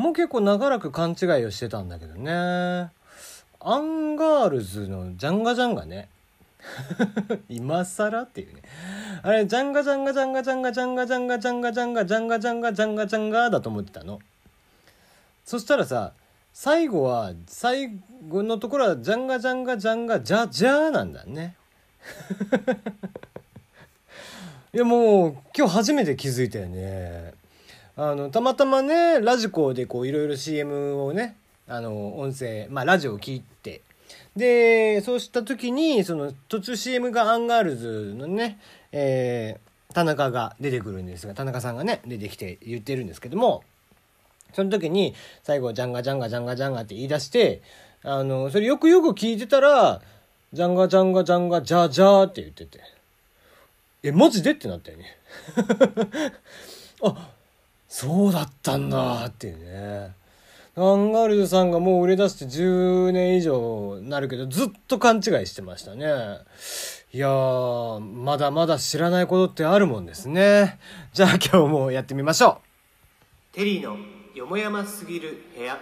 [0.00, 2.90] もう結構長らく勘違いをしてたんだけどね。
[3.60, 6.08] アンガールズのジャンガジャンガね。
[7.50, 8.62] 今更っていうね。
[9.22, 14.20] あれジャンガジャンガジャンガジャンガジャンガジャンガジャンガジャンガジャンガジャンガジャンガジャンガだと思ってたの
[15.44, 16.14] そしたらさ
[16.54, 21.56] 最後は最後のところはジャンガジャンガジャンガジャジャーなんだね
[24.72, 27.34] いやもう今日初めて気づいたよね
[28.02, 31.36] あのたまたまねラジコでこういろいろ CM をね
[31.68, 33.82] あの音声まあラジオを聞いて
[34.34, 38.58] でそうした時にその途中 CM がアンガールズのね、
[38.90, 43.64] えー、田中が出てくるんですが田中さんがね出てきて言ってるんですけども
[44.54, 47.60] その時に最後ジャンガジャンガジャンガジャンガって言い出して
[48.02, 50.00] あのそれよくよく聞いてたら
[50.54, 52.80] ジャンガジャンガジャンガジャージャーって言ってて
[54.04, 54.52] えマジで？
[54.52, 55.18] ってなったよね。
[57.04, 57.39] あ
[57.90, 60.14] そうだったんだっていうね。
[60.76, 66.06] アンガールズさんがもう売れ出して10年以上なるけど、ずっと勘違いしてましたね。
[67.12, 70.78] いやー、まだまだ知らないことってあるもんですね。
[71.12, 72.60] じゃあ今日もやってみましょ
[73.52, 73.56] う。
[73.56, 73.96] テリーの
[74.36, 75.76] よもやますぎる部屋。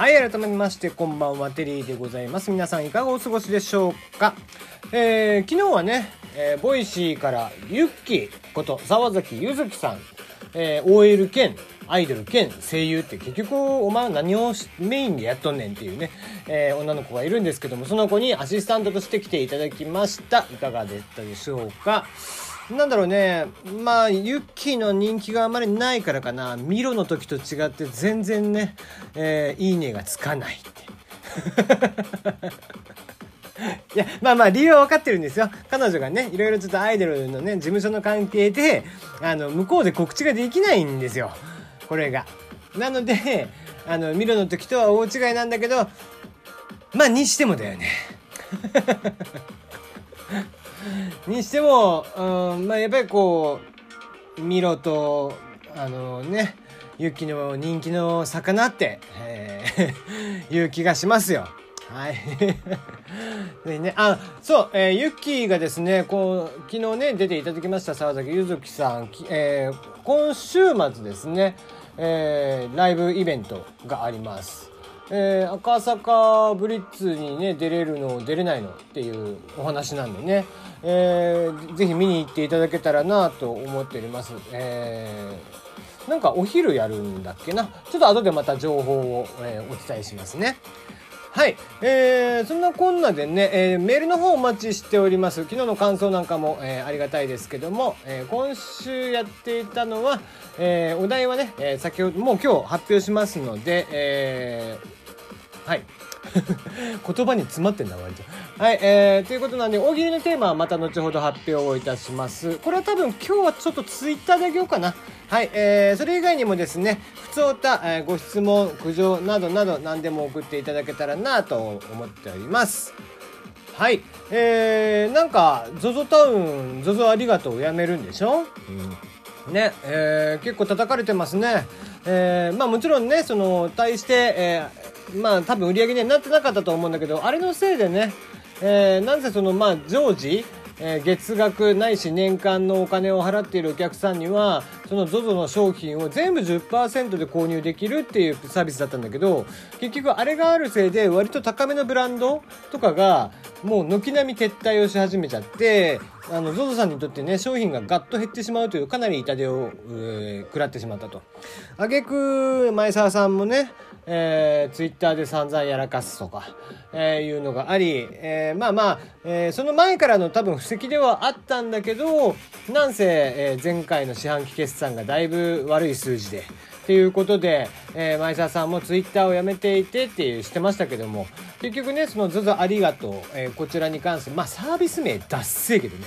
[0.00, 2.50] はい、改めまして、こんばんは、テリーでございます。
[2.50, 4.34] 皆さん、いかがお過ごしでしょうか？
[4.92, 9.98] えー、昨日はね、えー、ボイシーからユッキーこと沢崎ゆずきさん、
[10.54, 11.54] えー、OL 兼
[11.86, 16.10] アイドル兼声優って結局お前は何をメインでやっとんねんっていうね、
[16.48, 20.46] えー、女の子がいるんですけどもその子にアシスタントとして来ていただきました。
[20.50, 22.06] いかがでしたでしょうか？
[22.70, 23.46] なんだろうね
[23.82, 28.76] まあユッキーの人気があまりないからかなミロの時と違って全然ね、
[29.14, 30.70] えー、いいねがつかないって
[33.94, 35.50] いや、まあまあ理由は分かってるんですよ。
[35.70, 38.84] 彼女がね、いろいろちょっとアイドルのね、事務所の関係で、
[39.20, 41.30] あの、向こうで告知ができないんですよ。
[41.88, 42.26] これが。
[42.76, 43.48] なので、
[43.86, 45.88] あの、ミロの時とは大違いなんだけど、
[46.94, 47.88] まあ、にしてもだよね。
[51.26, 52.22] にしても、う
[52.56, 53.60] ん、まあやっぱりこ
[54.38, 55.34] う、ミロと、
[55.76, 56.56] あのね、
[56.98, 61.48] ユキの人気の魚って、えー、 いう気がしますよ。
[61.88, 62.16] はい。
[63.66, 71.56] でね、あ、そう、えー、ユッキーがですね、こう、昨日ね、出ていただきました沢崎ゆずきさん、えー、今週末ですね、
[71.96, 74.69] えー、ライブイベントがあります。
[75.10, 80.44] えー、赤坂ブリッツにね、出れるの、出れないのっていうお話なんでね、
[80.82, 84.32] えー、ぜひ見に行っていただけたらなと思っております。
[84.52, 87.68] えー、なんかお昼やるんだっけな。
[87.90, 90.58] ちょっと後でまた情報を、えー、お伝えしますね。
[91.32, 91.56] はい。
[91.80, 95.44] えー、そんなこんなでね、えー、メールの方お待ちしております。
[95.44, 100.20] 昨日の感想なんかも、えー、ありがたいですけども、えー、今週やっていたのは、
[100.58, 104.99] えー、お題はね、えー、先ほど、もう今日発表しますので、えー、
[105.70, 105.82] はい。
[107.14, 108.24] 言葉に詰まってんだ割と。
[108.60, 112.56] はい、えー、ということなんで、大喜利のテーマはまた後ほど発表をいたします。
[112.56, 114.96] これは多分今日はちょっとツイッターであげようかな。
[115.28, 117.00] はい、えー、それ以外にもですね、
[117.30, 122.92] 普通た、えー、ご質問、苦情などなど何でも送っていただけたらなと思っております。
[123.76, 124.02] はい、
[124.32, 128.44] えー、なんか、ZOZO タウン、ZOZO ありがとうやめるんでしょ？
[129.48, 129.52] うん。
[129.54, 131.64] ね、えー、結構叩かれてますね。
[132.04, 138.12] えー、まあもちろんね、その、対して、えー、まあ多分売り上げにはなってなかったと思うんだけど、あれのせいでね、
[138.62, 140.44] えー、なんせその、まあ、常時、
[140.80, 149.46] えー、月額ないし年間のお金を払っているお客さんにはその ZOZO の商品を全部10%で購入できるっていうサービスだったんだけど
[149.78, 153.30] 結局あれがあるせいで割と高めのブランドとかが
[153.62, 156.00] もう軒並み撤退をし始めちゃって
[156.30, 161.22] あの ZOZO さんにとってね商品がガッと減ってしまうというかなり痛手を、えー、食らってしまったと。
[161.76, 163.72] 挙句前澤さんもね
[164.06, 166.54] えー、ツイッターで散々やらかすとか、
[166.92, 172.34] えー、いうのがあり、えー、まあまあ、えー、その前からの多分布石ではあったんだけど、
[172.72, 176.44] なんせ、えー、前回の四半期決算がだいぶ悪い数字で、
[176.82, 181.26] っていうことで、えー、前澤さんもツイッターをやめていてっていうしてましたけども、
[181.60, 186.06] 結局ね、その ZOZO ありがとう、えー、こちらに関して、まあサービス名脱せえけどね、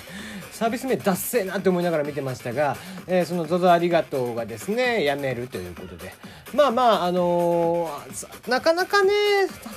[0.63, 6.13] サービス名脱せなって思いながら見てましたが、えー、その ZOZO ありがとうがですね、やめるということで。
[6.54, 9.12] まあまあ、あのー、なかなかね、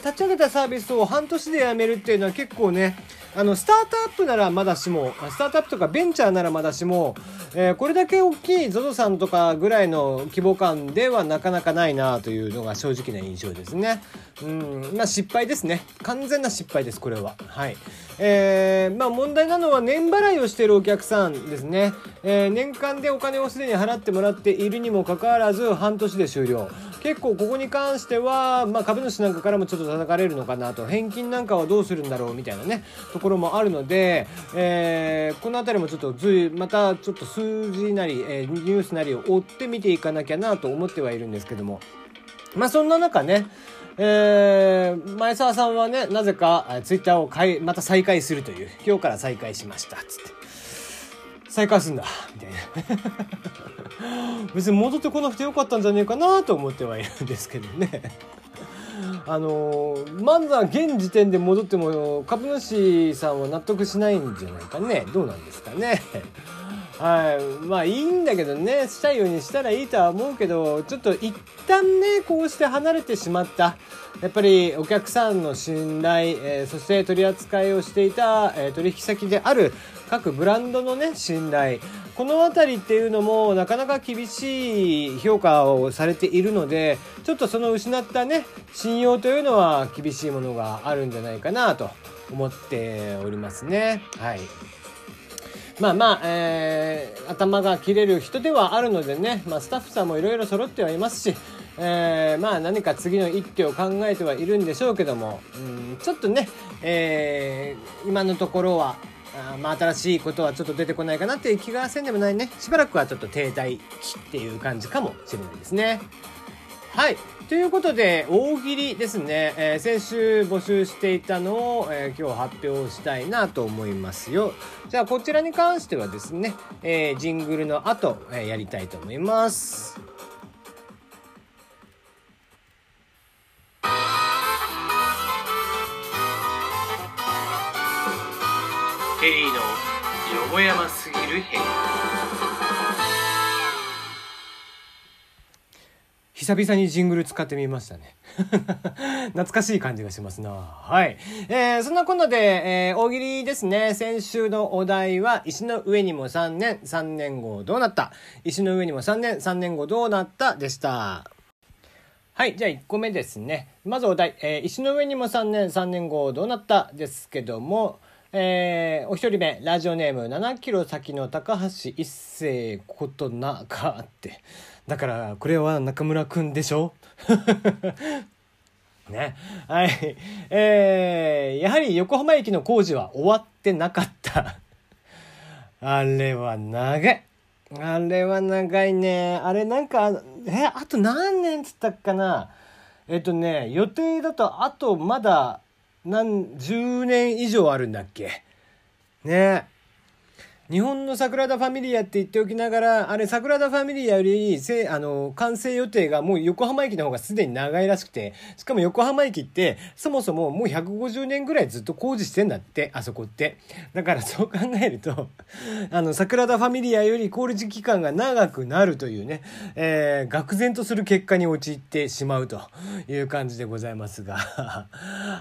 [0.04, 2.96] 立ち上げたサービスを半年でやめるっていうのは結構ね、
[3.34, 7.16] あの、スタートアップならまだしも、スタートアップとかベンチャーならまだしも、
[7.54, 14.02] えー、これだけ大きい ZOZO さんとかぐらいの規模感ではなかなかないなというのが正直な印象ですね。
[14.42, 15.82] うん、まあ失敗ですね。
[16.02, 17.34] 完全な失敗です、これは。
[17.46, 17.76] はい。
[18.18, 21.92] えー、まあ問題なのは年払いをしてるお客さんですね。
[22.22, 26.68] えー、年間でお金をすでに払ってもらっているにもかかわらず半年で終了。
[27.02, 32.82] 結構ここに関しては、まあ、株主なんかからもちょっと叩かれるのかなと返金なんかはどうするんだろうみたいなね
[33.12, 34.26] ところもあるので、
[34.56, 41.80] えー、この辺りもちょっとずいまたちょっと数字なり、えー、ニュースなりを追って見ていかなきゃなと思ってはいるんですけども
[42.56, 43.46] まあそんな中ね
[43.98, 50.45] えー、前澤さんはね、なぜかツイッターをまた再開するという、今日から再開しました、つって。
[51.56, 52.04] 再開すんだ、
[52.34, 52.56] みたいな。
[54.54, 58.02] 別に戻ってこなくてよかったんじゃねえかなと思ってはいるんですけどね。
[59.26, 65.06] あのまずは現時点で戻っても株主さんは納得しないんじゃないかね。
[65.14, 66.02] どうなんですかね。
[67.00, 67.64] はい。
[67.64, 68.86] まあいいんだけどね。
[68.86, 71.34] したいようにしたらいいとは思うけどちょっと一
[71.66, 73.78] 旦ねこうして離れてしまった。
[74.20, 79.72] やっぱりお客さんの信頼、えー、そして取り扱いをしていた、えー、取引先である
[80.08, 81.78] 各ブランドのね信頼
[82.16, 91.90] この辺りっていうのもなかなか厳しい評価をされているのでちょっとその失ったね信用というのは厳しいものがあるんじゃないかなと
[92.30, 94.40] 思っておりますねはい。
[95.78, 101.36] まあまあ、えー、頭が切れる人ではあるのでね、まあ、スタッフさんもいろいろ揃ってはいますし、
[101.76, 106.48] えー、まあ何か次の一手を考えてはいるんでしょうけども、うん、ちょっとね、
[106.80, 108.96] えー、今のところは
[109.36, 112.50] あまあ、新しいことはちょっと出てこないかなっていう気がせんでもないね。
[112.58, 116.00] しばらくはちょっと停滞期っていう感じかもしれないですね。
[116.90, 117.16] はい。
[117.48, 119.54] ということで、大喜利ですね。
[119.56, 124.52] えー、先週募集していたのを、えー、今日発表したいなと思いますよ。
[124.88, 130.15] じゃあ、こちらに関してはですね、えー、ジングルの後、えやりたいと思います。
[139.26, 141.62] ヘリーのよもやますぎるヘリ
[146.32, 148.14] 久々にジングル使ってみましたね
[149.30, 150.50] 懐かしい感じがしますな。
[150.50, 151.16] はい。
[151.48, 152.36] えー、そんなこんなで、
[152.90, 153.94] えー、大喜利ですね。
[153.94, 158.12] 先週のお題は、石の上にも3年、3年後どうなった
[158.44, 160.54] 石の上にも3年、3年後どうなった？
[160.54, 161.28] でした。
[162.34, 162.54] はい。
[162.54, 163.70] じゃあ1個目ですね。
[163.84, 166.90] まずお題、えー、石の上にも3年、3年後どうなった？
[166.94, 167.98] ですけども、
[168.38, 174.42] えー、お一人目、ラジオネーム、7キロ先の高橋一生ことなかって。
[174.86, 176.92] だから、これは中村くんでしょ？
[179.08, 179.34] ね。
[179.66, 180.16] はい。
[180.50, 184.56] えー、やはり横浜駅の工事は終わってなかった。
[185.80, 187.22] あれは長い。
[187.80, 189.40] あれは長いね。
[189.42, 190.10] あれなんか、
[190.46, 192.50] え、あと何年つったっかな？
[193.08, 195.60] えっとね、予定だとあとまだ
[196.06, 198.44] 何十年以上あるんだっけ。
[199.24, 199.66] ね。
[200.70, 213.58] 日本の桜田ファミリアって言っておきながら、あれ桜田ファミリアより、せあの、完成予定がもう横浜駅の方がすでに長いらしくて、しかも横浜駅って、そもそももう150年ぐらいずっと工事してんだって、あそこって。
[213.94, 215.28] だからそう考えると、
[215.90, 219.42] あの、桜田ファミリアより工事期間が長くなるというね、
[219.76, 222.60] えー、愕然とする結果に陥ってしまうと
[223.08, 224.36] いう感じでございますが。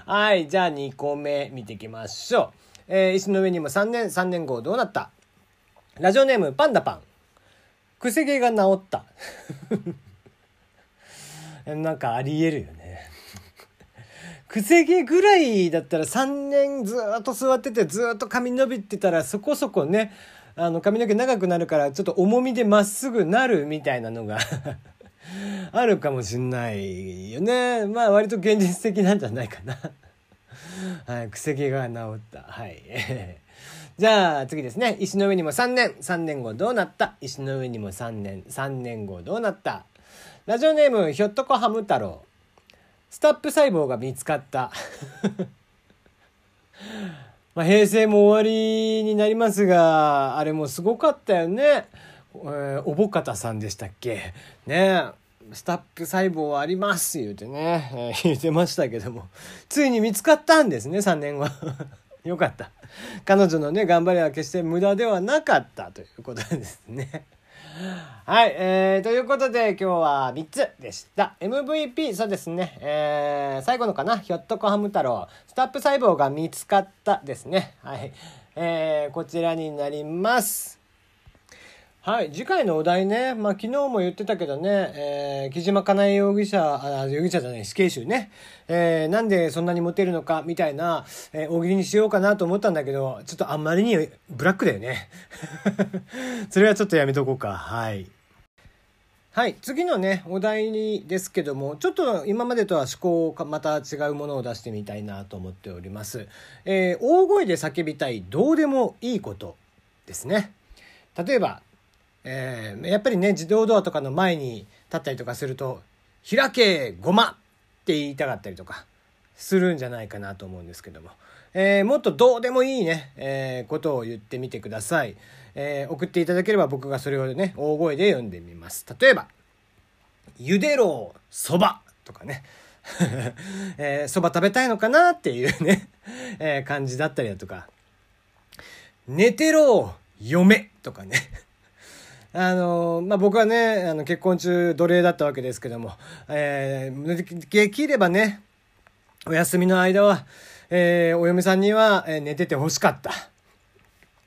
[0.06, 2.66] はい、じゃあ2個目見ていきましょう。
[2.88, 5.10] えー、石の上にも3年、3年後どうなった？
[5.98, 7.00] ラジオネームパンダパン。
[7.98, 9.04] くせ毛が治った。
[11.74, 13.08] なんかありえるよね。
[14.46, 20.12] くせ毛ぐらいだったら3年ずっと座っててずっと髪伸びてたらそこそこね、
[20.54, 24.38] あの髪の毛長くなるからちょっと重みでまっすぐなるみたいなのが
[25.72, 27.86] あるかもしんないよね。
[27.86, 29.78] まあ割と現実的なんじゃないかな
[31.06, 32.42] はい、くせ毛が治った。
[32.42, 33.45] はい。
[33.98, 34.98] じゃあ次ですね。
[35.00, 35.92] 石の上にも3年。
[36.02, 37.14] 3年後どうなった？
[37.22, 38.42] 石の上にも3年。
[38.42, 39.86] 3年後どうなった？
[40.44, 42.22] ラジオネームひょっとこハム太郎。
[43.08, 44.70] スタップ細胞が見つかった。
[47.54, 51.86] まあ、平成も終わりになりますが、あれもすごかったよね。
[52.34, 54.34] えー、おぼかたさんでしたっけ？
[54.66, 55.04] ね
[55.52, 59.26] スタップ細胞あります言うてね、えー、言ってましたけども、
[59.70, 61.46] ついに見つかったんですね、3年後。
[62.28, 62.70] よかった。
[63.24, 67.24] 彼女のね、頑張りは決して無駄ではなかったということですね。
[68.26, 71.36] はい、えー、ということで今日は3つでした。
[71.40, 77.74] MVP、そうですね、えー、最後のかな、ひょっとこハム太郎、スタップ細胞が見つかったですね。
[77.82, 78.12] はい、
[78.56, 80.75] えー、こちらになります。
[82.06, 88.30] はい、次回のお題ね、まあ昨日も言ってたけどね、えー、木島かなえ容疑者、あ、容疑者じゃない、死刑囚ね、
[88.68, 93.96] えー、なんでそんなにモテるのか、みたいな、えー、大喜利にしようかなと思ったんだけど、ちょっとあんまりに
[94.30, 95.08] ブラックだよね。
[96.48, 97.54] それはちょっとやめとこうか。
[97.54, 98.06] はい。
[99.32, 99.56] はい。
[99.60, 106.28] 次のね、お題にですけども、ちょっと今までとは思考をまた違うものを出してみたいなと思っております。
[106.66, 109.56] えー、大声で叫びたい、どうでもいいこと
[110.06, 110.52] ですね。
[111.16, 111.62] 例えば、
[112.28, 115.80] えー、やっぱりね、自動ドアとかの前に立ったりとかすると、
[116.28, 117.34] 開けごまっ
[117.84, 118.84] て言いたかったりとか
[119.36, 121.10] するんじゃないかなと思うんですけども、
[121.54, 125.16] えー、もっとどうでもいいね、えー、ことを言ってみてください。
[125.54, 128.84] えー、送っていただければ僕がそれをね、大声で読んでみます。
[129.00, 129.28] 例えば、
[130.36, 132.42] ゆでろ、そばとかね。
[133.78, 135.88] えー、そば食べたいのかなっていうね、
[136.40, 137.68] えー、感じだったりだとか、
[139.06, 141.45] 寝てろ、嫁とかね。
[142.32, 145.92] あの、まあ、僕はね、あの、結婚中奴隷だったわけですけども、
[146.28, 148.42] えー、できればね、
[149.26, 150.26] お休みの間は、
[150.70, 153.12] えー、お嫁さんには、えー、寝ててほしかった。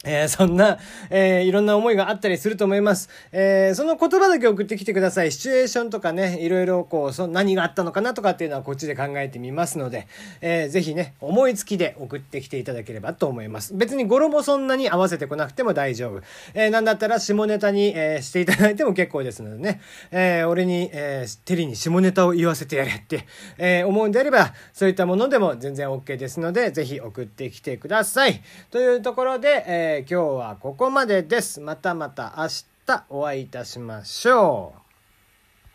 [0.05, 0.77] えー、そんな、
[1.09, 3.09] えー、いろんな思いがあったりすると思います。
[3.33, 5.31] えー、その言葉だけ送ってきてください。
[5.33, 10.07] シチュエーションとかね、いろいろこう、そ何があったのかなとかっていうのはこっちで考えてみますので、
[10.39, 13.73] えー、ぜひね、思いつきで送ってきていただければと思います。
[13.73, 16.21] 別に語呂もそんなに合わせてこなくても大丈夫。
[16.53, 23.25] えー、なんだったら下ネタに、えー、していただいても結構ですのでね、えー、俺に、えー、テリに下ネタを言わせてやれって、
[23.57, 28.41] えー、思うんであれば、そういったものでも全然 OK ですので、ぜひ送ってきてください。
[28.71, 31.59] というところで、えー、今日はここまでです。
[31.59, 32.47] またまた明
[32.85, 34.88] 日お会いいたしましょう。